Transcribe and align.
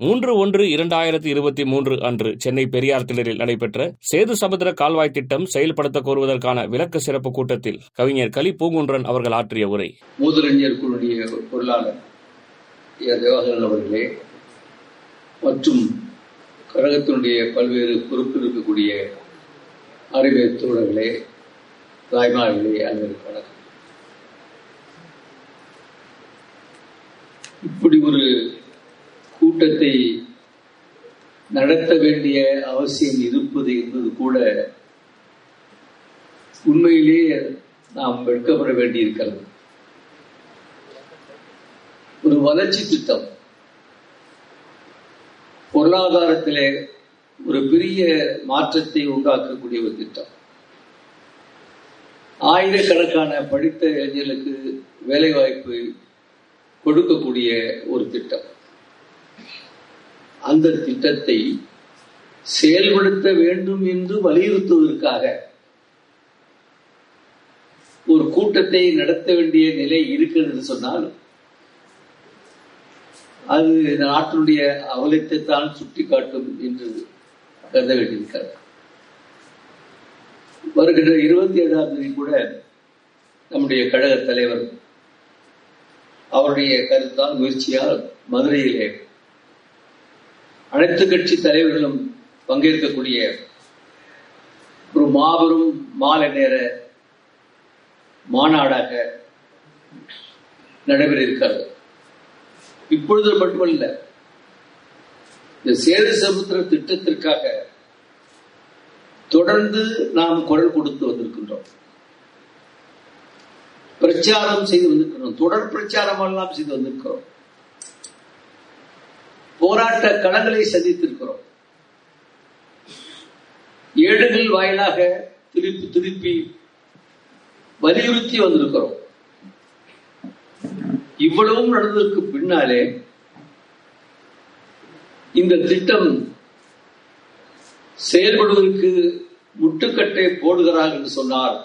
மூன்று 0.00 0.32
ஒன்று 0.38 0.64
இரண்டாயிரத்தி 0.70 1.28
இருபத்தி 1.30 1.64
மூன்று 1.70 1.94
அன்று 2.02 2.30
சென்னை 2.38 2.64
பெரியார் 2.68 3.04
திடலில் 3.04 3.40
நடைபெற்ற 3.40 3.78
சேது 4.08 4.34
சமுத்திர 4.40 4.70
கால்வாய் 4.74 5.12
திட்டம் 5.12 5.44
செயல்படுத்த 5.46 5.98
கோருவதற்கான 6.00 6.64
விளக்க 6.68 6.98
சிறப்பு 6.98 7.30
கூட்டத்தில் 7.32 7.78
கவிஞர் 7.92 8.32
கலி 8.32 8.50
பூங்குன்றன் 8.60 9.06
அவர்கள் 9.10 9.36
ஆற்றிய 9.38 9.66
உரை 9.68 9.88
மூதறிஞர் 10.18 10.78
குழுடைய 10.80 11.18
பொருளாளர் 11.50 12.00
ஏ. 13.00 13.12
அவர்களே 13.60 14.02
மற்றும் 15.42 15.82
கழகத்தினுடைய 16.68 17.38
பல்வேறு 17.54 17.94
பொறுப்பில் 18.08 18.42
இருக்கக்கூடிய 18.42 18.90
அறிவியல் 20.10 20.58
தோழர்களே 20.58 21.08
தாய்மார்களே 22.10 22.82
அனைவருக்கு 22.88 23.28
வணக்கம் 23.28 23.52
இப்படி 27.68 27.98
ஒரு 28.08 28.22
கூட்டத்தை 29.58 30.26
நடத்த 31.50 31.94
வேண்டிய 31.94 32.62
அவசியம் 32.66 33.20
இருப்பது 33.20 33.80
என்பது 33.80 34.14
கூட 34.16 34.68
உண்மையிலேயே 36.64 37.40
நாம் 37.94 38.24
வெட்கப்பட 38.26 38.74
வேண்டியிருக்கிறது. 38.74 39.40
ஒரு 42.22 42.40
வளர்ச்சி 42.40 42.88
திட்டம். 42.88 43.28
பொருளாதாரத்திலே 45.72 46.88
ஒரு 47.46 47.68
பெரிய 47.70 48.30
மாற்றத்தை 48.44 49.08
உண்டாக்கக்கூடிய 49.08 49.80
ஒரு 49.80 49.94
திட்டம். 49.98 50.28
ஆயிரக்கணக்கான 52.38 53.42
படித்த 53.42 53.88
இளைஞர்களுக்கு 53.88 54.82
வேலைவாய்ப்பு 55.02 55.92
கொடுக்கக்கூடிய 56.84 57.74
ஒரு 57.86 58.10
திட்டம். 58.10 58.52
அந்த 60.42 60.76
திட்டத்தை 60.84 61.38
செயல்படுத்த 62.46 63.28
வேண்டும் 63.32 63.84
என்று 63.86 64.16
வலியுறுத்துவதற்காக 64.20 65.22
ஒரு 68.06 68.24
கூட்டத்தை 68.30 68.82
நடத்த 68.94 69.28
வேண்டிய 69.34 69.66
நிலை 69.74 70.00
இருக்கிறது 70.10 70.62
சொன்னால் 70.62 71.06
அது 73.46 73.72
நாட்டினுடைய 74.02 74.60
அவலத்தை 74.94 75.44
தான் 75.44 75.74
சுட்டிக்காட்டும் 75.78 76.50
என்று 76.60 76.86
கருத 77.64 77.90
வேண்டியிருக்கிறது. 77.94 78.52
வருகின்ற 80.64 81.14
இருபத்தி 81.18 81.58
ஏழாம் 81.60 81.90
தேதி 81.90 82.10
கூட 82.12 82.30
நம்முடைய 83.50 83.90
கழக 83.90 84.14
தலைவர் 84.20 84.64
அவருடைய 86.30 86.76
கருத்தால் 86.82 87.38
முயற்சியால் 87.38 87.98
மதுரையிலே 88.28 88.86
அனைத்து 90.74 91.04
கட்சி 91.08 91.34
தலைவர்களும் 91.40 91.98
பங்கேற்கக்கூடிய 92.48 93.18
ஒரு 94.94 95.04
மாபெரும் 95.16 95.68
மாலை 96.02 96.28
நேர 96.28 96.54
மாநாடாக 98.26 98.90
நடைபெற 100.86 101.20
இருக்கிறது 101.22 101.62
இப்பொழுது 102.88 103.30
மட்டுமல்ல 103.38 103.84
இந்த 105.64 105.74
சேது 105.84 106.10
சமுத்திர 106.22 106.58
திட்டத்திற்காக 106.72 107.52
தொடர்ந்து 109.30 109.82
நாம் 110.18 110.44
குரல் 110.50 110.74
கொடுத்து 110.74 111.04
வந்திருக்கின்றோம். 111.10 111.68
பிரச்சாரம் 114.00 114.66
செய்து 114.70 114.88
வந்திருக்கிறோம். 114.90 115.38
தொடர் 115.42 115.68
பிரச்சாரம் 115.68 116.20
எல்லாம் 116.26 116.52
செய்து 116.52 116.74
வந்திருக்கிறோம். 116.76 117.24
போராட்ட 119.64 120.06
களங்களை 120.24 120.62
சந்தித்திருக்கிறோம். 120.72 121.42
ஏடுகள் 124.08 124.48
வாயிலாக 124.48 124.98
திருப்பி 125.52 125.86
திருப்பி 125.94 126.34
வலியுறுத்தி 127.80 128.36
வந்திருக்கிறோம். 128.40 128.94
இவ்வளவும் 131.26 131.72
நடந்ததற்கு 131.74 132.20
பின்னாலே 132.32 132.80
இந்த 135.40 135.54
திட்டம் 135.56 136.10
செயல்படுவதற்கு 138.12 138.90
முட்டுக்கட்டை 139.62 140.26
போடுகிறார் 140.42 140.94
என்று 140.96 141.10
சொன்னார். 141.18 141.56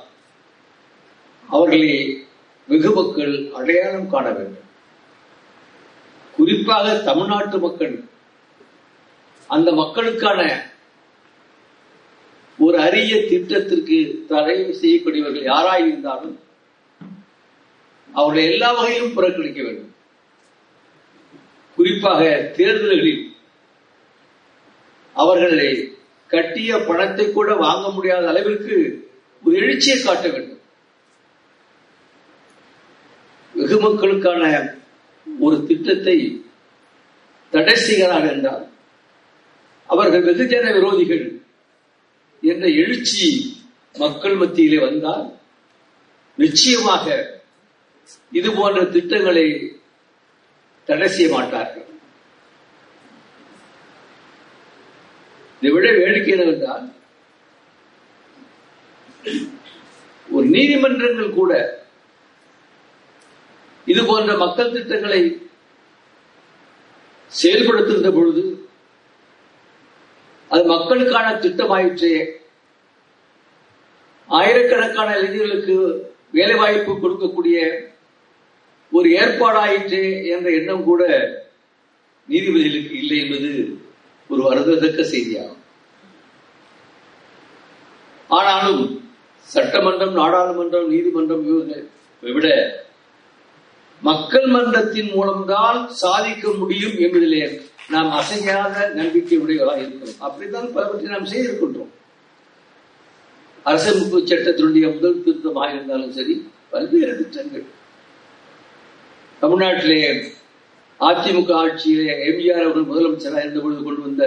அவர்களை 1.50 1.92
வெகு 2.68 2.92
மக்கள் 2.92 3.34
அடையாளம் 3.60 4.10
காண 4.10 4.28
வேண்டும். 4.38 4.69
குறிப்பாக 6.40 6.96
தமிழ்நாட்டு 7.08 7.58
மக்கள் 7.60 7.96
அந்த 9.50 9.70
மக்களுக்கான 9.80 10.42
ஒரு 12.60 12.78
அரிய 12.86 13.14
திட்டத்திற்கு 13.32 13.98
தடை 14.28 14.56
செய்யக்கூடியவர்கள் 14.82 15.50
யாராயிருந்தாலும் 15.52 16.38
அவர்களை 18.14 18.44
எல்லா 18.52 18.70
வகையிலும் 18.72 19.14
புறக்கணிக்க 19.14 19.60
வேண்டும். 19.64 19.92
குறிப்பாக 21.78 22.22
தேர்தல்களில் 22.58 23.24
அவர்களை 25.16 25.70
கட்டிய 26.34 26.80
பணத்தை 26.88 27.26
கூட 27.32 27.50
வாங்க 27.66 27.86
முடியாத 27.90 28.26
அளவிற்கு 28.28 28.78
ஒரு 29.44 29.56
எழுச்சியை 29.56 29.98
காட்ட 30.02 30.28
வேண்டும். 30.28 30.62
வெகு 33.54 33.78
மக்களுக்கான 33.80 34.44
ஒரு 35.38 35.66
திட்டத்தை 35.66 36.46
தடை 37.50 37.76
செய்கிறார் 37.76 38.28
என்றால் 38.28 38.66
அவர்கள் 39.86 40.24
வெகுஜன 40.24 40.66
விரோதிகள் 40.74 41.42
என்ற 42.42 42.68
எழுச்சி 42.68 43.58
மக்கள் 43.96 44.36
மத்தியிலே 44.36 44.80
வந்தால் 44.80 45.38
நிச்சயமாக 46.38 47.06
இது 48.32 48.52
போன்ற 48.52 48.86
திட்டங்களை 48.86 49.76
தடை 50.86 51.08
செய்ய 51.08 51.36
மாட்டார்கள். 51.36 51.86
இதை 55.62 55.72
விட 55.72 55.92
வேடிக்கை 55.92 56.32
என்னவென்றால் 56.32 56.86
ஒரு 60.28 60.46
நீதிமன்றங்கள் 60.46 61.34
கூட 61.34 61.79
இது 64.00 64.08
போன்ற 64.08 64.34
மக்கள் 64.38 64.72
திட்டங்களை 64.72 65.22
செயல்படுத்துகின்ற 67.32 68.10
பொழுது 68.14 68.44
அது 70.52 70.62
மக்களுக்கான 70.64 71.34
திட்டமாயிற்றே. 71.34 72.14
ஆயிரக்கணக்கான 74.28 75.18
இளைஞர்களுக்கு 75.18 75.76
வேலை 76.32 76.56
வாய்ப்பு 76.56 76.94
கொடுக்கக்கூடிய 76.94 77.58
ஒரு 78.92 79.10
ஏற்பாடாயிற்றே 79.10 80.04
என்ற 80.26 80.50
எண்ணம் 80.52 80.84
கூட 80.84 81.04
நீதிபதிகளுக்கு 82.30 82.96
இல்லை 83.02 83.18
என்பது 83.24 83.52
ஒரு 84.30 84.42
வருந்தத்தக்க 84.50 85.02
செய்தியாகும். 85.14 85.62
ஆனாலும் 88.28 88.84
சட்டமன்றம் 89.42 90.16
நாடாளுமன்றம் 90.16 90.88
நீதிமன்றம் 90.88 91.46
விட 92.22 92.48
மக்கள் 94.02 94.48
மன்றத்தின் 94.48 95.12
மூலம்தான் 95.16 95.80
சாதிக்க 96.04 96.52
முடியும் 96.58 96.96
என்பதிலே 97.06 97.42
நாம் 97.90 98.10
அசையாத 98.12 98.76
நம்பிக்கை 98.96 99.38
உடையவர்களாக 99.38 99.82
இருக்கிறோம். 99.82 100.20
அப்படித்தான் 100.20 100.74
பலவற்றை 100.74 101.10
நாம் 101.10 101.30
செய்திருக்கின்றோம். 101.32 101.92
அரசமைப்பு 103.66 104.20
சட்டத்தினுடைய 104.22 104.86
முதல் 104.96 105.24
திருத்தமாக 105.24 105.74
இருந்தாலும் 105.74 106.12
சரி 106.12 106.36
பல்வேறு 106.70 107.14
திட்டங்கள். 107.20 107.66
தமிழ்நாட்டிலே 109.42 110.00
அதிமுக 111.00 111.52
ஆட்சியிலே 111.64 112.14
எம்ஜிஆர் 112.30 112.64
அவர்கள் 112.64 112.90
முதலமைச்சராக 112.90 113.44
இருந்த 113.44 113.60
பொழுது 113.60 113.82
கொண்டு 113.84 114.02
வந்த 114.02 114.24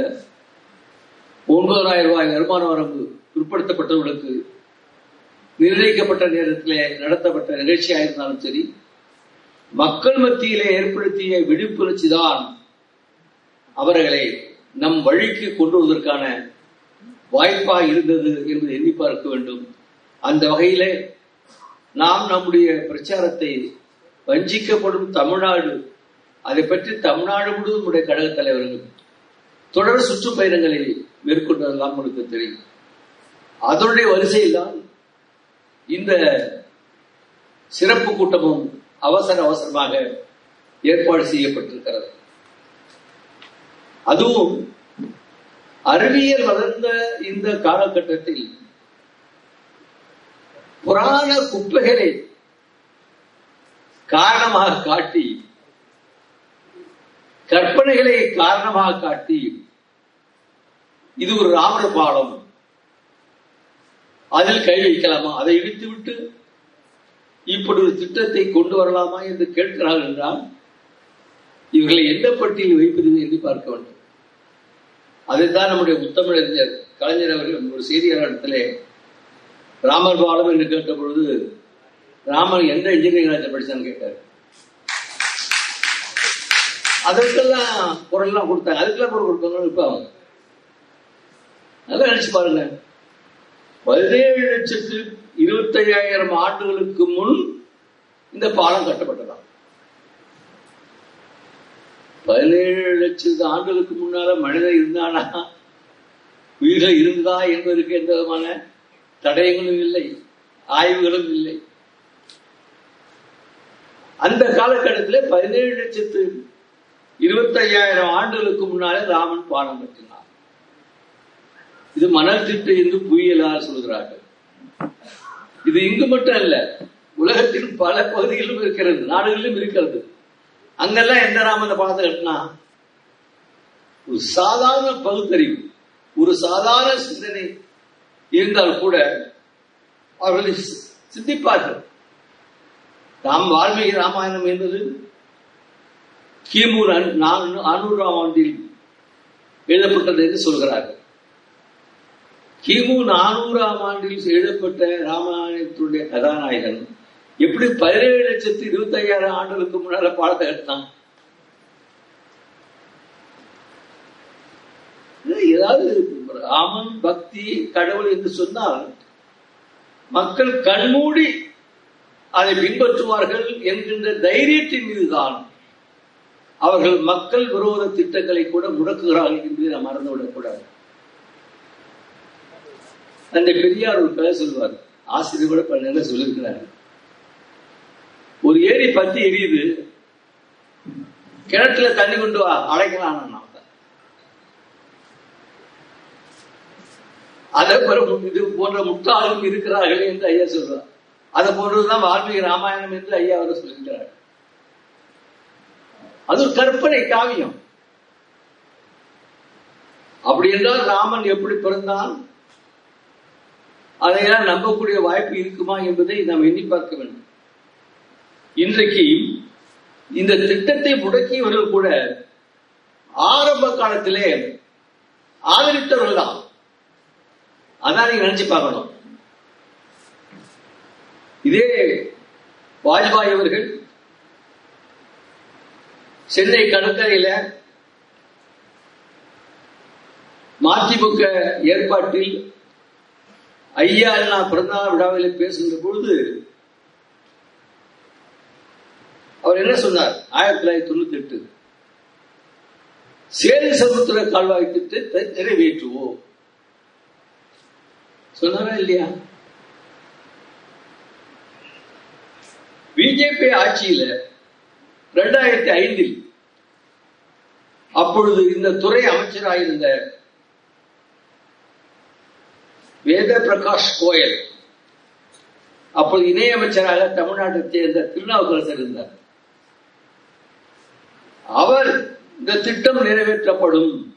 ஒன்பதாயிரம் 1.48 2.10
ரூபாய் 2.10 2.32
வருமான 2.34 2.62
வரம்பு 2.66 3.02
பிற்படுத்தப்பட்டவர்களுக்கு 3.34 4.32
நிர்ணயிக்கப்பட்ட 5.58 6.24
நேரத்திலே 6.26 6.78
நடத்தப்பட்ட 6.98 7.56
நிகழ்ச்சியாக 7.62 8.04
இருந்தாலும் 8.04 8.40
சரி 8.40 8.62
மக்கள் 9.72 10.18
மத்தியிலே 10.18 10.66
ஏற்படுத்திய 10.78 11.38
விழிப்புணர்ச்சி 11.50 12.08
தான் 12.08 12.42
அவர்களை 13.76 14.24
நம் 14.82 14.98
வழிக்கு 15.02 15.46
கொண்டு 15.56 15.76
வருவதற்கான 15.78 16.24
வாய்ப்பாக 17.30 17.86
இருந்தது 17.86 18.30
என்பதை 18.50 18.72
எண்ணி 18.78 18.90
பார்க்க 18.90 19.24
வேண்டும். 19.28 19.62
அந்த 20.22 20.44
வகையிலே 20.52 20.90
நாம் 21.92 22.24
நம்முடைய 22.26 22.66
பிரச்சாரத்தை 22.90 23.50
வஞ்சிக்கப்படும் 24.28 25.08
தமிழ்நாடு 25.10 25.72
அதை 26.44 26.62
பற்றி 26.64 26.92
தமிழ்நாடு 26.98 27.50
முழுவதும் 27.56 27.88
உடைய 27.88 28.02
கழக 28.06 28.28
தலைவர்கள் 28.28 28.84
தொடர் 29.74 30.06
சுற்றுப்பயணங்களை 30.08 30.80
மேற்கொண்டதெல்லாம் 31.26 31.92
உங்களுக்கு 31.94 32.24
தெரியும். 32.34 32.60
அதனுடைய 33.60 34.06
வரிசையில் 34.12 34.56
தான் 34.58 34.76
இந்த 35.88 36.12
சிறப்பு 37.72 38.10
கூட்டமும் 38.12 38.62
அவசர 39.08 39.36
அவசரமாக 39.46 39.92
ஏற்பாடு 40.90 41.22
செய்யப்பட்டிருக்கிறது. 41.32 42.08
அதுவும் 44.10 44.54
அறிவியல் 45.92 46.44
வளர்ந்த 46.48 46.88
இந்த 47.30 47.48
காலகட்டத்தில் 47.66 48.44
புராண 50.84 51.28
குப்பைகளை 51.52 52.10
காரணமாக 54.08 54.80
காட்டி 54.88 55.26
கற்பனைகளை 57.48 58.16
காரணமாக 58.42 59.00
காட்டி 59.04 59.40
இது 61.22 61.32
ஒரு 61.40 61.48
ராவண 61.56 61.84
பாடம். 61.96 62.34
அதில் 64.38 64.66
கை 64.66 64.76
வைக்கலாமா? 64.84 65.32
அதை 65.40 65.52
இடித்துவிட்டு 65.60 66.14
இப்படி 67.44 67.80
ஒரு 67.80 67.94
திட்டத்தை 67.94 68.50
கொண்டு 68.50 68.84
வரலாமா 68.84 69.24
என்று 69.24 69.52
கேட்கிறார்கள் 69.52 70.08
என்றால் 70.08 70.50
இவர்களை 71.72 72.16
எந்த 72.16 72.30
பட்டியலில் 72.30 72.76
வைப்பது 72.76 73.20
என்று 73.20 73.38
பார்க்க 73.38 73.70
வேண்டும். 73.70 73.98
அதைத்தான் 75.24 75.68
நம்முடைய 75.68 76.00
முத்தமிழறிஞர் 76.00 76.86
கலைஞர் 76.98 77.30
அவர்கள் 77.30 77.70
ஒரு 77.72 77.84
செய்தியாளரிடத்திலே 77.90 78.80
ராமர் 79.82 80.22
பாலம் 80.22 80.50
என்று 80.50 80.68
கேட்ட 80.68 80.92
பொழுது 80.92 81.58
ராமர் 82.24 82.64
எந்த 82.64 82.92
இன்ஜினியரிங் 82.92 83.30
காலேஜ் 83.30 83.54
படிச்சான்னு 83.54 83.82
கேட்டார். 83.82 84.18
அதற்கெல்லாம் 87.04 87.98
குரல்லாம் 88.10 88.48
கொடுத்தாங்க. 88.50 88.82
அதுக்கெல்லாம் 88.82 89.10
குரல் 89.10 89.28
கொடுப்பாங்க 89.28 89.64
இப்ப 89.66 89.86
அவங்க. 89.86 90.10
நல்லா 91.88 92.06
நினைச்சு 92.06 92.30
பாருங்க 92.32 92.80
பதினேழு 93.84 94.42
லட்சத்து 94.50 95.11
இருபத்தையாயிரம் 95.36 96.32
ஆண்டுகளுக்கு 96.32 97.08
முன் 97.08 97.64
இந்த 98.32 98.50
பாலம் 98.50 98.86
கட்டப்பட்டதாம். 98.86 99.42
பதினேழு 102.24 102.94
லட்சத்து 102.94 103.44
ஆண்டுகளுக்கு 103.44 103.94
முன்னால 103.94 104.40
மனிதன் 104.40 104.78
இருந்தானா? 104.80 105.46
உயிர்கள் 106.60 106.96
இருந்ததா 106.96 107.42
என்பதற்கு 107.42 107.94
எந்த 107.94 108.14
விதமான 108.14 108.66
தடயங்களும் 109.22 109.78
இல்லை 109.78 110.22
ஆய்வுகளும் 110.66 111.30
இல்லை. 111.34 111.62
அந்த 114.16 114.54
காலகட்டத்தில் 114.54 115.28
பதினேழு 115.30 115.74
லட்சத்து 115.74 116.46
இருபத்தையாயிரம் 117.18 118.08
ஆண்டுகளுக்கு 118.08 118.66
முன்னாலே 118.66 119.04
ராமன் 119.04 119.48
பாலம் 119.48 119.78
கட்டினார். 119.78 120.26
இது 121.96 122.08
மணல் 122.08 122.44
திட்டு 122.44 122.72
என்று 122.84 122.98
புயலால் 122.98 123.58
சொல்கிறார்கள். 123.58 124.20
இது 125.64 125.78
இங்கு 125.88 126.06
மட்டும் 126.06 126.38
அல்ல 126.40 126.56
உலகத்தின் 127.16 127.76
பல 127.82 127.96
பகுதிகளிலும் 128.14 128.60
இருக்கிறது 128.62 129.00
நாடுகளிலும் 129.12 129.58
இருக்கிறது. 129.60 129.98
அங்கெல்லாம் 130.76 131.24
எந்த 131.28 131.40
ராமன் 131.48 131.74
அந்த 131.76 132.02
கட்டினா? 132.02 132.36
ஒரு 134.08 134.20
சாதாரண 134.36 134.88
பகுத்தறிவு 135.08 135.58
ஒரு 136.16 136.32
சாதாரண 136.44 136.90
சிந்தனை 137.08 137.44
இருந்தால் 138.38 138.78
கூட 138.78 138.96
அவர்களை 140.20 140.52
சிந்திப்பார்கள். 141.14 141.80
ராம் 143.24 143.48
வால்மீகி 143.52 143.92
ராமாயணம் 144.02 144.46
என்பது 144.52 144.80
கிமு 146.46 146.80
அறுநூறாம் 147.72 148.18
ஆண்டில் 148.22 148.54
எழுதப்பட்டது 149.66 150.22
என்று 150.26 150.38
சொல்கிறார்கள். 150.46 151.00
கிமு 152.64 152.96
நானூறாம் 153.10 153.80
ஆண்டில் 153.88 154.26
எழுதப்பட்ட 154.32 154.88
ராமாயணத்துடைய 155.08 156.02
கதாநாயகன் 156.10 156.80
எப்படி 157.38 157.66
பதினேழு 157.82 158.20
லட்சத்து 158.28 158.64
இருபத்தி 158.70 158.96
ஐயாயிரம் 159.00 159.36
ஆண்டுகளுக்கு 159.38 159.78
முன்னால 159.78 160.10
பாடத்தை 160.18 160.46
கட்டினான் 160.46 160.84
ஏதாவது 165.52 165.86
ராமன் 166.48 166.92
பக்தி 167.00 167.44
கடவுள் 167.76 168.12
என்று 168.14 168.30
சொன்னால் 168.40 168.82
மக்கள் 170.10 170.52
கண்மூடி 170.68 171.28
அதை 172.34 172.52
பின்பற்றுவார்கள் 172.64 173.46
என்கின்ற 173.70 174.10
தைரியத்தின் 174.26 174.86
மீதுதான் 174.88 175.36
அவர்கள் 176.60 176.98
மக்கள் 177.10 177.46
விரோத 177.54 177.88
திட்டங்களை 177.98 178.44
கூட 178.46 178.66
முடக்குகிறார்கள் 178.78 179.46
என்று 179.48 179.72
நாம் 179.72 179.86
மறந்துவிடக்கூடாது. 179.88 180.62
அந்த 183.32 183.52
பெரியார் 183.52 183.96
ஒரு 183.96 184.14
கதை 184.14 184.32
சொல்லுவார். 184.32 184.72
ஆசிரியர் 185.04 185.48
கூட 185.48 185.60
பல 185.60 185.90
நேரம் 185.90 186.70
ஒரு 188.42 188.62
ஏரி 188.62 188.92
பத்தி 188.92 189.20
எரியுது. 189.20 189.84
கிணத்துல 191.46 191.94
தண்ணி 191.94 192.16
கொண்டு 192.16 192.38
வா 192.38 192.78
அடைக்கலாம் 192.78 193.40
அதை 197.50 197.76
இது 198.24 198.44
போன்ற 198.44 198.82
முட்டாளும் 198.84 199.44
இருக்கிறார்கள் 199.44 200.00
என்று 200.00 200.26
ஐயா 200.26 200.44
சொல்றார். 200.44 200.86
அதை 201.30 201.54
போன்றதுதான் 201.54 202.04
வால்மீகி 202.04 202.40
ராமாயணம் 202.40 202.92
என்று 202.92 203.16
ஐயா 203.16 203.40
அவர் 203.40 203.54
சொல்கிறார். 203.54 204.08
அது 206.26 206.42
ஒரு 206.42 206.52
கற்பனை 206.54 207.08
காவியம். 207.08 207.60
அப்படி 210.22 210.50
என்றால் 210.50 210.84
ராமன் 210.84 211.22
எப்படி 211.22 211.54
பிறந்தான்? 211.54 212.28
அதையெல்லாம் 214.06 214.48
நம்பக்கூடிய 214.50 214.98
வாய்ப்பு 215.06 215.34
இருக்குமா 215.40 215.74
என்பதை 215.88 216.16
நாம் 216.28 216.46
எண்ணி 216.48 216.62
பார்க்க 216.62 216.96
வேண்டும். 216.96 217.26
இன்றைக்கு 218.54 219.04
இந்த 220.10 220.32
திட்டத்தை 220.50 220.92
முடக்கியவர்கள் 220.94 221.74
கூட 221.74 221.88
ஆரம்ப 223.14 223.66
காலத்திலே 223.80 224.26
ஆதரித்தவர்கள் 225.42 226.20
தான். 226.20 226.36
அதான் 227.82 228.08
நீங்க 228.10 228.24
நினைச்சு 228.26 228.46
பார்க்கணும். 228.48 228.88
இதே 231.48 231.66
வாஜ்பாய் 232.84 233.32
அவர்கள் 233.36 233.66
சென்னை 236.34 236.62
கடற்கரையில 236.64 237.28
மதிமுக 240.60 241.22
ஏற்பாட்டில் 241.72 242.34
ஐயா 243.76 244.28
நான் 244.28 244.50
பிறந்தநாள் 244.50 244.90
விழாவில் 244.90 245.36
பேசுகின்ற 245.36 245.76
பொழுது 245.82 246.14
அவர் 249.44 249.56
என்ன 249.56 249.74
சொன்னார்? 249.74 250.14
ஆயிரத்தி 250.30 250.60
தொள்ளாயிரத்தி 250.62 250.90
தொண்ணூத்தி 250.90 251.16
எட்டு 251.16 251.36
சேரி 253.32 253.70
சமுத்திர 253.72 254.24
கால்வாய் 254.24 254.72
திட்டத்தை 254.72 255.22
நிறைவேற்றுவோம். 255.36 256.16
சொன்னாரா 258.36 258.74
இல்லையா? 258.74 259.06
பிஜேபி 262.96 263.48
ஆட்சியில 263.60 264.02
ரெண்டாயிரத்தி 265.14 265.70
ஐந்தில் 265.80 266.14
அப்பொழுது 267.94 268.42
இந்த 268.56 268.72
துறை 268.72 269.02
அமைச்சராயிருந்த 269.06 269.86
வேத 273.04 273.38
பிரகாஷ் 273.38 273.92
கோயல். 274.00 274.36
அப்போது 275.92 276.26
இணையமைச்சராக 276.26 277.12
தமிழ்நாட்டை 277.14 277.68
சேர்ந்த 277.68 278.00
திருநாவுக்கரசர் 278.02 278.74
இருந்தார். 278.74 279.10
அவர் 281.46 282.18
இந்த 282.38 282.60
திட்டம் 282.60 282.96
நிறைவேற்றப்படும் 282.96 284.14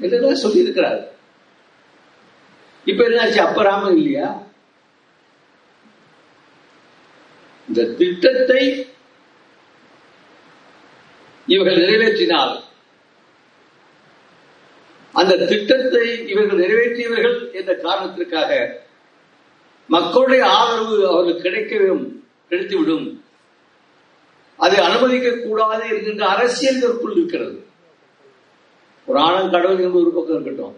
என்றுதான் 0.00 0.50
சொல்லியிருக்கிறார். 0.50 1.06
இப்ப 2.84 3.08
என்னாச்சு? 3.08 3.46
அப்பராம 3.46 3.96
இல்லையா? 3.96 4.42
இந்த 7.68 7.84
திட்டத்தை 7.84 8.92
இவர்கள் 11.46 11.76
நிறைவேற்றினால் 11.76 12.66
அந்த 15.20 15.36
திட்டத்தை 15.50 16.26
இவர்கள் 16.26 16.62
நிறைவேற்றியவர்கள் 16.62 17.38
என்ற 17.52 17.74
காரணத்திற்காக 17.74 18.80
மக்களுடைய 19.88 20.42
ஆதரவு 20.46 20.96
அவர்கள் 21.10 21.44
கிடைக்கவும் 21.46 22.04
கிடைத்துவிடும். 22.50 23.06
அதை 24.56 24.78
அனுமதிக்க 24.78 25.30
கூடாது 25.36 25.84
என்கின்ற 25.96 26.22
அரசியல் 26.26 26.76
இதற்குள் 26.76 27.16
இருக்கிறது. 27.16 27.66
புராணம் 29.06 29.50
கடவுள் 29.50 29.84
என்பது 29.84 30.04
ஒரு 30.04 30.10
பக்கம் 30.10 30.34
இருக்கட்டும். 30.34 30.76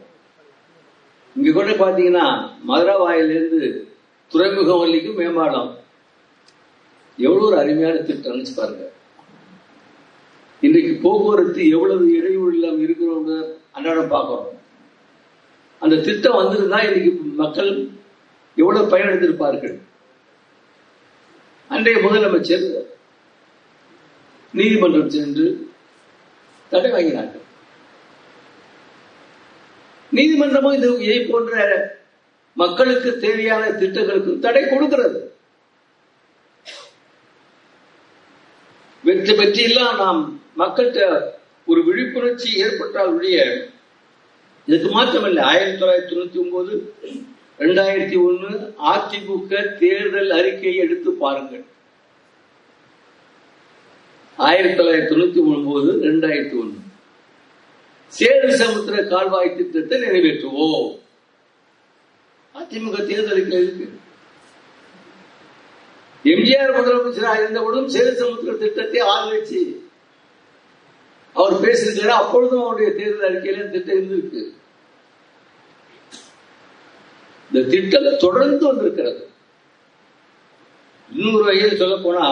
இங்க 1.37 1.50
கூட 1.52 1.70
பாத்தீங்கன்னா 1.70 2.26
மதுரை 2.62 2.97
வாயிலிருந்து 2.97 3.61
துறைமுகம் 4.28 4.78
வள்ளிக்கும் 4.78 5.14
மேம்பாலம். 5.14 5.70
எவ்வளவு 7.18 7.47
ஒரு 7.47 7.56
அருமையான 7.59 7.97
திட்டம் 7.97 8.44
பாருங்க. 8.56 8.85
இன்றைக்கு 10.61 10.92
போக்குவரத்து 11.02 11.62
எவ்வளவு 11.68 12.04
இடையூறு 12.16 12.52
இல்லாமல் 12.54 12.85
இருக்கிறோம் 12.87 13.28
அன்றாடம் 13.74 14.12
பார்க்கிறோம். 14.14 14.48
அந்த 15.82 15.96
திட்டம் 16.06 16.38
வந்திருந்தா 16.38 16.78
இன்னைக்கு 16.86 17.12
மக்கள் 17.42 17.70
எவ்வளவு 18.54 18.90
பயனடைந்திருப்பார்கள்? 18.92 19.76
அன்றைய 21.68 21.98
முதலமைச்சர் 22.06 22.66
நீதிமன்றம் 24.54 25.12
சென்று 25.16 25.46
தடை 26.72 26.90
வாங்கினார்கள். 26.92 27.44
நீதிமன்றமும் 30.12 30.76
இது 30.76 30.88
இதை 31.06 31.18
போன்ற 31.24 31.54
மக்களுக்கு 32.52 33.10
தேவையான 33.18 33.64
திட்டங்களுக்கு 33.70 34.32
தடை 34.38 34.62
கொடுக்கிறது. 34.68 35.20
வெற்றி 39.04 39.34
பற்றியெல்லாம் 39.34 39.96
நாம் 39.96 40.22
மக்கள்கிட்ட 40.58 41.02
ஒரு 41.70 41.80
விழிப்புணர்ச்சி 41.88 42.48
ஏற்பட்டால் 42.64 43.12
ஒழிய 43.16 43.38
இதுக்கு 44.68 44.88
மாற்றமில்லை 44.96 45.42
ஆயிரத்தி 45.50 45.78
தொள்ளாயிரத்தி 45.80 46.12
தொண்ணூத்தி 46.12 46.40
ஒன்பது 46.44 46.72
ரெண்டாயிரத்தி 47.64 48.16
ஒண்ணு 48.26 48.50
அதிமுக 48.92 49.62
தேர்தல் 49.80 50.30
அறிக்கையை 50.36 50.76
எடுத்து 50.84 51.10
பாருங்கள். 51.22 51.64
ஆயிரத்தி 54.38 54.76
தொள்ளாயிரத்தி 54.78 55.12
தொண்ணூத்தி 55.12 55.40
ஒன்பது 55.54 55.90
ரெண்டாயிரத்தி 56.06 56.56
ஒண்ணு. 56.62 56.78
சேது 58.12 58.48
சமுத்திர 58.62 59.02
கால்வாய் 59.12 59.56
திட்டத்தை 59.58 59.98
நிறைவேற்றுவோம். 60.04 60.88
அதிமுக 62.54 62.96
தேர்தல் 63.10 63.34
அறிக்கை 63.34 63.60
இருக்கு 63.64 63.88
எம்ஜிஆர் 66.24 66.74
முதலமைச்சராக 66.78 67.40
இருந்தவுடன் 67.42 67.92
சேது 67.94 68.10
சமுத்திர 68.22 68.54
திட்டத்தை 68.62 69.00
ஆதரிச்சு 69.12 69.60
அவர் 71.40 71.62
பேசியிருக்காரு 71.64 72.14
அப்பொழுதும் 72.20 72.62
அவருடைய 72.64 72.90
தேர்தல் 72.99 73.28
அறிக்கையில 73.28 73.66
திட்டம் 73.75 73.99
இருந்திருக்கு. 73.99 74.42
இந்த 77.50 77.61
திட்டம் 77.73 78.23
தொடர்ந்து 78.25 78.64
வந்திருக்கிறது. 78.68 79.23
இன்னொரு 81.11 81.44
வகையில் 81.47 81.80
சொல்ல 81.82 81.94
போனா 82.02 82.26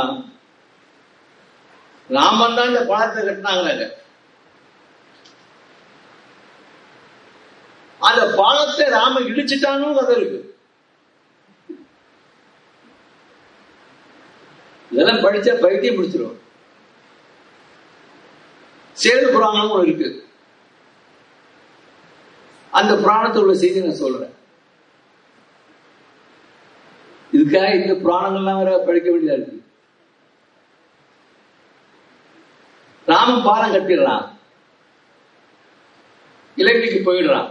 நாம 2.16 2.44
தான் 2.56 2.70
இந்த 2.70 2.82
பணத்தை 2.90 3.22
கட்டினாங்க 3.24 3.86
அந்த 8.08 8.22
பாலத்தை 8.40 8.84
ராம 8.96 9.20
இடிச்சிட்டானும் 9.30 9.96
கதை 9.98 10.14
இருக்கு. 10.18 10.40
இதெல்லாம் 14.90 15.24
படிச்சா 15.24 15.54
பைத்தியம் 15.64 15.96
பிடிச்சிரும். 15.98 16.36
சேது 19.02 19.32
புராணம் 19.32 19.70
ஒண்ணு 19.70 19.86
இருக்கு. 19.86 20.08
அந்த 22.70 22.96
புராணத்தில் 22.96 23.42
உள்ள 23.42 23.54
செய்தி 23.54 23.80
நான் 23.80 24.02
சொல்றேன். 24.02 24.34
இதுக்காக 27.32 27.68
இந்த 27.80 27.94
புராணங்கள்லாம் 28.04 28.64
வேற 28.64 28.82
படிக்க 28.86 29.10
வேண்டியதா 29.10 29.36
இருக்கு. 29.38 29.56
ராமன் 33.06 33.44
பாலம் 33.44 33.74
கட்டிடுறான் 33.74 34.24
இலங்கைக்கு 36.56 37.12
போயிடுறான் 37.12 37.48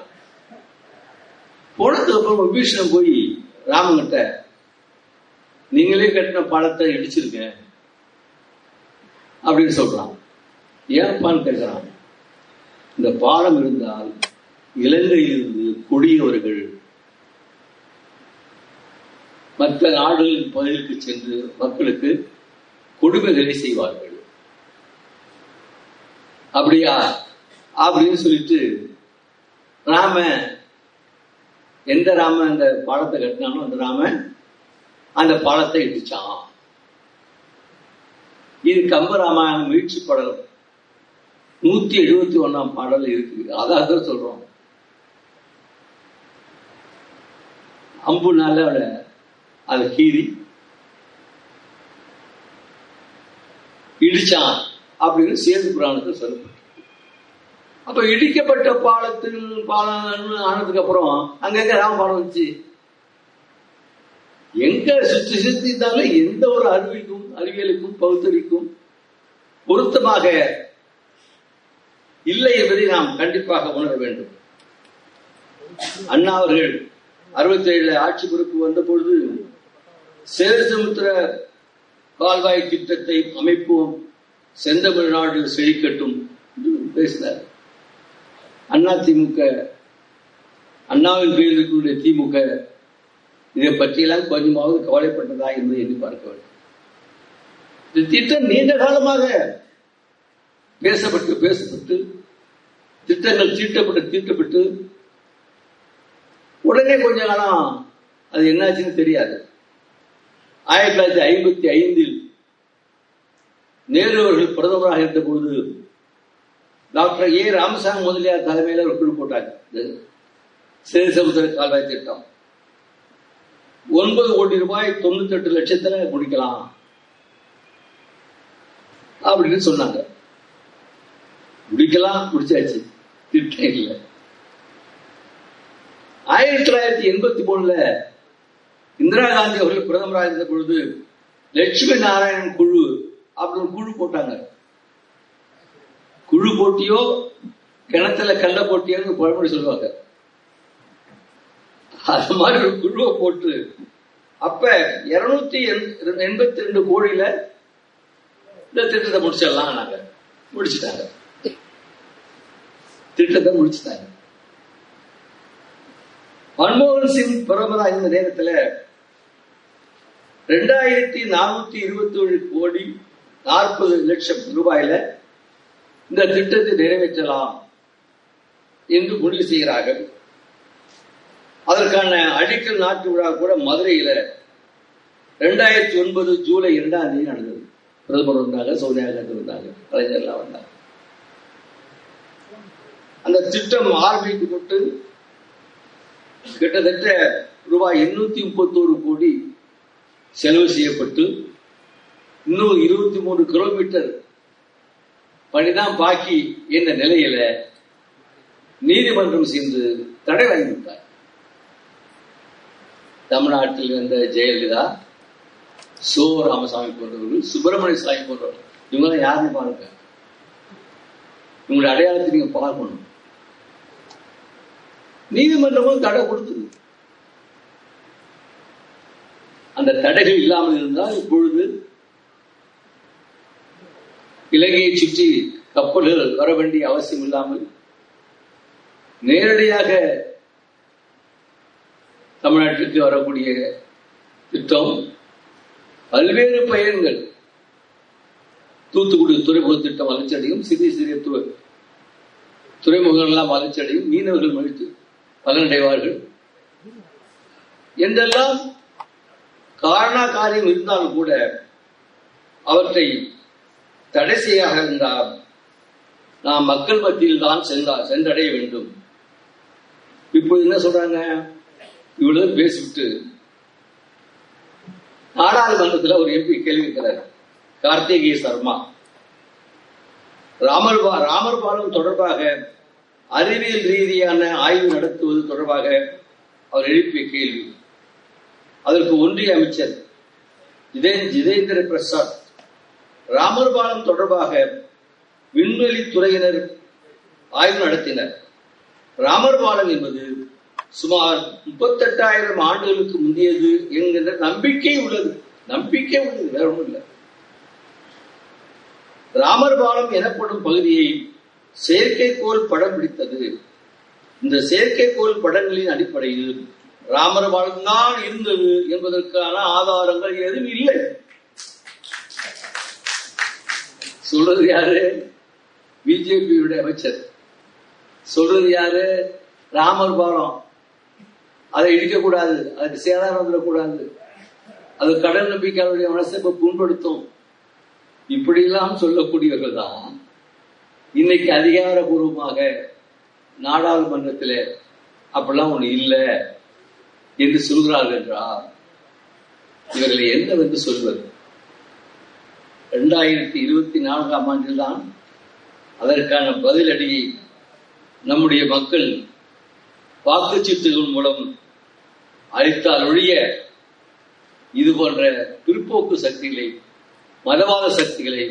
போனதுக்கு 1.78 2.16
அப்புறம் 2.18 2.42
விபீஷணன் 2.42 2.94
போய் 2.94 3.16
ராமன் 3.66 3.96
கிட்ட 3.96 4.46
நீங்களே 5.70 6.08
கட்டின 6.08 6.48
பாலத்தை 6.48 6.88
இடிச்சிருக்க 6.88 7.54
அப்படின்னு 9.44 9.74
சொல்றான். 9.80 10.14
ஏன்பான்னு 10.88 11.44
கேட்கிறான். 11.44 11.84
இந்த 12.98 13.18
பாலம் 13.20 13.60
இருந்தால் 13.60 14.14
இலங்கையிலிருந்து 14.80 15.86
கொடியவர்கள் 15.90 16.80
மற்ற 19.58 19.90
நாடுகளின் 19.90 20.52
பகுதிகளுக்கு 20.52 21.02
சென்று 21.02 21.56
மக்களுக்கு 21.60 22.32
கொடுமைகளை 23.02 23.52
செய்வார்கள். 23.52 24.20
அப்படியா? 26.52 27.26
அப்படின்னு 27.78 28.14
சொல்லிட்டு 28.14 28.90
ராம 29.84 30.48
எந்த 31.86 32.14
ராம 32.14 32.44
அந்த 32.44 32.84
பாலத்தை 32.86 33.22
கட்டினாலும் 33.22 33.64
அந்த 33.64 33.76
ராம 33.76 34.24
அந்த 35.14 35.38
பாலத்தை 35.38 35.88
இடிச்சான். 35.88 36.40
இது 38.64 38.82
கம்பராமாயணம் 38.82 39.68
மீட்சி 39.68 40.04
படல். 40.08 40.47
நூத்தி 41.64 41.96
எழுபத்தி 42.04 42.38
ஒன்னாம் 42.38 42.74
பாடல் 42.74 43.08
இருக்கு. 43.08 43.40
அதாக 43.58 43.98
சொல்றோம். 44.08 44.42
அம்புனால 48.08 48.58
அவளை 48.64 48.84
அதை 49.68 49.86
கீறி 49.96 50.22
இடிச்சான் 54.02 54.58
அப்படின்னு 55.00 55.34
சேது 55.46 55.74
புராணத்தில் 55.74 56.20
சொல்லப்பட்டு 56.22 56.56
அப்ப 57.88 58.00
இடிக்கப்பட்ட 58.04 58.70
பாலத்தில் 58.82 59.42
பாலம் 59.66 60.06
ஆனதுக்கு 60.44 60.82
அப்புறம் 60.82 61.12
அங்கங்க 61.42 61.76
ராம 61.78 61.98
பாலம் 61.98 62.18
வந்துச்சு 62.18 62.46
எங்க 64.54 64.90
சுற்றி 65.04 65.38
சுற்றி 65.38 65.70
இருந்தாலும் 65.70 66.14
எந்த 66.22 66.44
ஒரு 66.50 66.66
அறிவிக்கும் 66.70 67.26
அறிவியலுக்கும் 67.38 68.00
பகுத்தறிக்கும் 68.00 68.68
பொருத்தமாக 69.68 70.26
இல்லை 72.34 72.52
என்பதை 72.62 72.86
நாம் 72.94 73.10
கண்டிப்பாக 73.20 73.74
உணர 73.78 73.92
வேண்டும். 74.04 74.32
அண்ணா 76.14 76.34
அவர்கள் 76.40 76.74
அறுபத்தி 77.34 77.70
ஏழுல 77.74 77.94
ஆட்சி 78.06 78.26
பொறுப்பு 78.28 78.58
வந்த 78.66 78.82
பொழுது 78.90 79.16
சேரசமுத்திர 80.28 81.08
கால்வாய் 82.20 82.70
திட்டத்தை 82.72 83.18
அமைப்போம் 83.42 83.94
செந்தமிழ்நாடு 84.58 85.40
செழிக்கட்டும் 85.56 86.16
என்று 86.56 86.72
பேசினார். 86.98 87.42
அண்ணா 88.76 88.94
திமுக 89.06 89.40
அண்ணாவின் 90.90 91.36
பேரில் 91.38 91.54
இருக்கக்கூடிய 91.54 91.94
திமுக 92.04 92.36
இதை 93.56 93.72
பற்றியெல்லாம் 93.74 94.28
கொஞ்சமாவது 94.34 94.78
கவலைப்பட்டதா 94.88 95.48
என்பதை 95.60 95.80
எண்ணி 95.84 95.98
பார்க்க 96.06 96.30
வேண்டும். 96.30 96.54
இந்த 97.90 98.08
திட்டம் 98.14 98.50
நீண்ட 98.52 98.74
காலமாக 98.84 99.26
பேசப்பட்டு 100.82 101.34
பேசப்பட்டு 101.46 101.96
திட்டங்கள் 103.08 103.56
தீட்டப்பட்டு 103.56 104.10
தீட்டப்பட்டு 104.12 104.92
உடனே 106.62 107.02
கொஞ்ச 107.02 107.26
காலம் 107.26 107.92
அது 108.32 108.44
என்னாச்சுன்னு 108.44 108.94
தெரியாது. 108.94 109.50
ஆயிரத்தி 110.64 110.98
தொள்ளாயிரத்தி 110.98 111.24
ஐம்பத்தி 111.24 111.68
ஐந்தில் 111.70 112.16
நேரு 113.86 114.22
அவர்கள் 114.22 114.56
பிரதமராக 114.56 114.98
இருந்த 114.98 115.20
பொழுது 115.20 115.52
டாக்டர் 116.94 117.34
ஏ 117.34 117.50
ராமசாமி 117.50 118.04
முதலியார் 118.04 118.44
தலைமையில் 118.44 118.86
ஒரு 118.86 118.98
குழு 118.98 119.14
போட்டாங்க. 119.14 119.52
சிறு 120.82 121.12
சமுத்திர 121.12 121.48
கால்வாய் 121.48 121.88
திட்டம். 121.88 122.26
ஒன்பது 123.92 124.36
கோடி 124.36 124.60
ரூபாய் 124.60 124.90
தொண்ணூத்தி 124.90 125.32
எட்டு 125.32 125.50
லட்சத்துல 125.50 125.96
முடிக்கலாம் 126.14 126.68
அப்படின்னு 129.24 129.60
சொன்னாங்க. 129.66 130.06
முடிக்கலாம் 131.76 132.30
முடிச்சாச்சு. 132.34 132.86
திட்டம் 133.32 133.76
இல்லை 133.80 133.96
ஆயிரத்தி 136.28 136.64
தொள்ளாயிரத்தி 136.64 137.06
எண்பத்தி 137.12 137.42
மூணுல 137.50 137.74
இந்திரா 139.00 139.26
காந்தி 139.34 139.58
அவர்கள் 139.64 139.88
பிரதமராக 139.90 140.30
இருந்த 140.30 140.46
பொழுது 140.46 140.78
லட்சுமி 141.56 141.96
நாராயணன் 142.00 142.56
குழு 142.56 142.84
அப்படி 143.42 143.60
ஒரு 143.62 143.72
குழு 143.76 143.92
போட்டாங்க. 144.00 144.34
குழு 146.30 146.50
போட்டியோ 146.60 147.02
கிணத்துல 147.90 148.32
கள்ள 148.40 148.60
போட்டியோன்னு 148.62 149.20
பழமொழி 149.20 149.50
சொல்லுவாங்க. 149.50 149.88
அது 152.14 152.36
மாதிரி 152.40 152.58
ஒரு 152.66 152.80
குழுவை 152.80 153.12
போட்டு 153.20 153.54
அப்ப 154.48 154.64
இருநூத்தி 155.14 155.60
எண்பத்தி 156.28 156.66
ரெண்டு 156.66 156.82
கோடியில 156.90 157.24
இந்த 158.70 158.88
திட்டத்தை 158.92 159.20
முடிச்சிடலாம் 159.22 159.78
நாங்க 159.80 159.96
முடிச்சிட்டாங்க. 160.54 161.04
திட்டத்தை 163.18 163.52
முடிச்சுட்டாங்க 163.58 164.06
மன்மோகன் 166.60 167.14
சிங் 167.16 167.36
பிரதமராக 167.48 167.90
இருந்த 167.92 168.10
நேரத்தில் 168.16 168.54
ரெண்டாயிரத்தி 170.50 171.22
நானூத்தி 171.36 171.78
இருபத்தி 171.86 172.20
ஏழு 172.24 172.38
கோடி 172.52 172.84
நாற்பது 173.46 173.96
லட்சம் 174.10 174.44
ரூபாயில 174.58 174.94
இந்த 176.12 176.26
திட்டத்தை 176.36 176.74
நிறைவேற்றலாம் 176.82 177.54
என்று 178.98 179.16
முடிவு 179.24 179.46
செய்கிறார்கள். 179.52 180.02
அதற்கான 181.68 182.12
அடிக்கல் 182.40 182.84
நாட்டு 182.86 183.08
விழா 183.14 183.30
கூட 183.32 183.54
மதுரையில 183.68 184.10
ரெண்டாயிரத்தி 185.42 185.96
ஒன்பது 186.04 186.32
ஜூலை 186.48 186.72
இரண்டாம் 186.78 187.12
தேதி 187.12 187.30
நடந்தது. 187.32 187.62
பிரதமர் 188.10 188.42
வந்தாங்க 188.44 188.76
சோனியா 188.84 189.08
காந்தி 189.16 189.34
வந்தாங்க 189.40 189.70
கலைஞர்லாம் 189.92 190.42
வந்தாங்க. 190.44 190.70
அந்த 193.28 193.40
திட்டம் 193.54 193.90
ஆரம்பிக்கப்பட்டு 194.08 194.78
கிட்டத்தட்ட 196.46 197.08
ரூபாய் 197.72 198.02
எண்ணூத்தி 198.04 198.42
முப்பத்தோரு 198.48 198.94
கோடி 199.06 199.32
செலவு 200.36 200.68
செய்யப்பட்டு 200.70 201.24
இன்னும் 202.46 202.78
இருபத்தி 202.84 203.20
மூணு 203.20 203.42
கிலோமீட்டர் 203.46 204.10
பணிதான் 205.54 205.98
பாக்கி 206.02 206.38
என்ற 206.78 206.90
நிலையில 206.94 207.38
நீதிமன்றம் 208.82 209.50
சென்று 209.52 209.84
தடை 210.28 210.46
வாங்கிவிட்டார். 210.48 211.04
தமிழ்நாட்டில் 213.30 213.92
இருந்த 213.92 214.16
ஜெயலலிதா 214.36 214.84
சோ 216.12 216.26
ராமசாமி 216.48 216.92
போன்றவர்கள் 217.00 217.50
சுப்பிரமணிய 217.52 218.00
சாமி 218.04 218.24
போன்றவர்கள் 218.28 218.66
இவங்கெல்லாம் 218.92 219.26
யாருன்னு 219.26 219.52
பாருங்க. 219.58 219.86
இவங்களுடைய 221.70 221.94
அடையாளத்தை 221.94 222.30
நீங்க 222.36 222.60
பார்க்கணும் 222.60 223.04
நீதிமன்றமும் 225.32 226.00
தடை 226.00 226.28
கொடுத்தது. 226.28 226.70
அந்த 229.74 230.02
தடைகள் 230.02 230.36
இல்லாமல் 230.36 230.76
இருந்தால் 230.76 231.18
இப்பொழுது 231.18 231.90
இலங்கையை 234.50 234.96
சுற்றி 234.96 235.60
கப்பல்கள் 235.74 236.36
வர 236.36 236.56
வேண்டிய 236.56 236.88
அவசியம் 236.88 237.24
இல்லாமல் 237.24 237.68
நேரடியாக 239.22 240.22
தமிழ்நாட்டுக்கு 242.44 243.00
வரக்கூடிய 243.00 243.80
திட்டம் 244.52 245.14
பல்வேறு 246.10 246.66
பயன்கள். 246.68 247.32
தூத்துக்குடி 248.92 249.44
துறைமுக 249.44 249.82
திட்டம் 249.82 250.08
வளர்ச்சியடையும் 250.08 250.62
சிறிய 250.62 250.92
சிறிய 250.92 251.16
து- 251.16 251.54
துறைமுகங்கள் 252.82 253.28
எல்லாம் 253.28 253.48
வளர்ச்சியடையும் 253.48 254.08
மீனவர்கள் 254.08 254.52
மகிழ்ச்சி. 254.52 254.97
பலனடைவார்கள் 255.48 256.28
என்றெல்லாம் 257.96 258.60
காரண 259.76 260.28
காரியம் 260.28 260.68
இருந்தாலும் 260.68 261.14
கூட 261.14 261.62
அவற்றை 262.64 263.34
தடை 264.12 264.36
செய்யாக 264.36 264.84
இருந்தால் 264.84 265.42
நாம் 266.42 266.64
மக்கள் 266.64 267.00
மத்தியில் 267.00 267.40
தான் 267.40 267.64
சென்றார் 267.64 268.06
சென்றடைய 268.06 268.52
வேண்டும். 268.52 269.04
இப்போது 270.32 270.62
என்ன 270.62 270.76
சொல்றாங்க? 270.76 271.50
இவ்வளவு 272.18 272.54
பேசிவிட்டு 272.54 273.26
நாடாளுமன்றத்தில் 275.36 276.16
ஒரு 276.16 276.32
எம்பி 276.32 276.64
கேள்வி 276.64 276.82
இருக்கிறார் 276.82 277.26
கார்த்திகே 277.82 278.34
சர்மா. 278.36 278.92
ராமர் 280.60 281.04
பா- 281.04 281.24
ராமர் 281.24 281.62
பாலம் 281.62 281.92
தொடர்பாக 281.92 282.72
அறிவியல் 283.30 283.82
ரீதியான 283.82 284.58
ஆய்வு 284.58 284.88
நடத்துவது 284.88 285.48
தொடர்பாக 285.48 286.20
அவர் 286.70 286.86
எழுப்பிய 286.86 287.30
கேள்வி. 287.30 287.76
அதற்கு 288.84 289.18
ஒன்றிய 289.18 289.56
அமைச்சர் 289.56 290.06
ஜிதே- 290.94 291.30
ஜிதேந்திர 291.30 291.88
பிரசாத் 291.88 292.42
ராமர் 293.28 293.74
பாலம் 293.74 294.04
தொடர்பாக 294.04 294.84
விண்வெளி 295.54 296.02
துறையினர் 296.02 296.78
ஆய்வு 297.50 297.86
நடத்தினர். 297.86 298.32
ராமர் 299.18 299.62
பாலம் 299.62 299.90
என்பது 299.90 300.50
சுமார் 300.90 301.62
முப்பத்தெட்டாயிரம் 301.66 302.60
ஆண்டுகளுக்கு 302.60 303.18
முந்தையது 303.18 303.90
என்கின்ற 303.90 304.36
நம்பிக்கை 304.36 304.98
உள்ளது. 304.98 305.44
நம்பிக்கை 305.68 306.20
உள்ளது 306.20 306.50
வேற 306.52 306.70
ஒன்றும் 306.70 306.86
இல்லை. 306.86 307.02
ராமர் 309.34 309.80
பாலம் 309.80 310.12
எனப்படும் 310.12 310.62
பகுதியை 310.62 311.32
செயற்கைக்கோள் 311.88 312.68
படம் 312.68 312.96
பிடித்தது. 312.96 313.60
இந்த 314.44 314.58
செயற்கைக்கோள் 314.58 315.40
படங்களின் 315.40 315.88
அடிப்படையில் 315.88 316.70
ராமர் 317.08 317.50
வாழ்ந்தான் 317.50 318.24
இருந்தது 318.24 318.90
என்பதற்கான 318.90 319.56
ஆதாரங்கள் 319.58 320.42
எதுவும் 320.42 320.68
இல்லை. 320.68 320.96
சொல்றது 324.20 324.66
யாரு? 324.66 325.32
பிஜேபியுடைய 326.06 326.80
அமைச்சர். 326.80 327.26
சொல்றது 328.22 328.70
யாரு? 328.70 329.36
ராமர் 329.72 330.16
பாலம். 330.16 330.66
அதை 331.70 331.96
இடிக்கக்கூடாது 331.96 332.74
அதுக்கு 332.74 333.02
சேதாரம் 333.06 333.46
வந்துடக்கூடாது 333.46 334.12
அது 334.98 335.22
கடல் 335.22 335.60
நம்பிக்கையாளருடைய 335.60 336.08
மனசை 336.16 336.34
இப்ப 336.34 336.58
புண்படுத்தும். 336.62 337.28
இப்படியெல்லாம் 338.28 338.98
சொல்லக்கூடியவர்கள் 339.02 339.76
தான் 339.76 340.17
இன்னைக்கு 341.18 341.52
அதிகாரபூர்வமாக 341.54 342.58
நாடாளுமன்றத்தில் 343.58 344.58
அப்படிலாம் 345.34 345.74
ஒண்ணு 345.74 345.92
இல்லை 345.92 346.24
என்று 347.40 347.60
சொல்கிறார்கள் 347.60 348.18
என்றால் 348.18 348.64
இவர்களை 349.88 350.30
என்னவென்று 350.32 350.78
சொல்வது? 350.78 351.22
இரண்டாயிரத்தி 352.92 353.58
இருபத்தி 353.58 354.00
நான்காம் 354.00 354.48
ஆண்டில்தான் 354.48 355.00
அதற்கான 356.00 356.52
பதிலடியை 356.58 357.22
நம்முடைய 358.24 358.66
மக்கள் 358.66 359.08
வாக்குச்சீட்டுகள் 360.26 361.12
மூலம் 361.12 361.42
அளித்தால் 362.52 363.08
ஒழிய 363.08 363.32
இது 364.74 364.92
போன்ற 364.94 365.22
பிற்போக்கு 365.66 366.16
சக்திகளை 366.18 366.68
மதவாத 367.46 367.88
சக்திகளை 367.92 368.44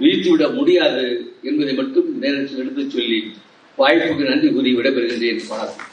வீழ்த்திவிட 0.00 0.54
முடியாது 0.54 1.04
என்பதை 1.42 1.74
மட்டும் 1.74 2.18
நேரத்தில் 2.18 2.58
எடுத்துச் 2.58 2.90
சொல்லி 2.90 3.18
வாய்ப்புக்கு 3.78 4.28
நன்றி 4.28 4.48
கூறி 4.52 4.76
விடைபெறுகின்றேன். 4.76 5.40
வணக்கம். 5.48 5.84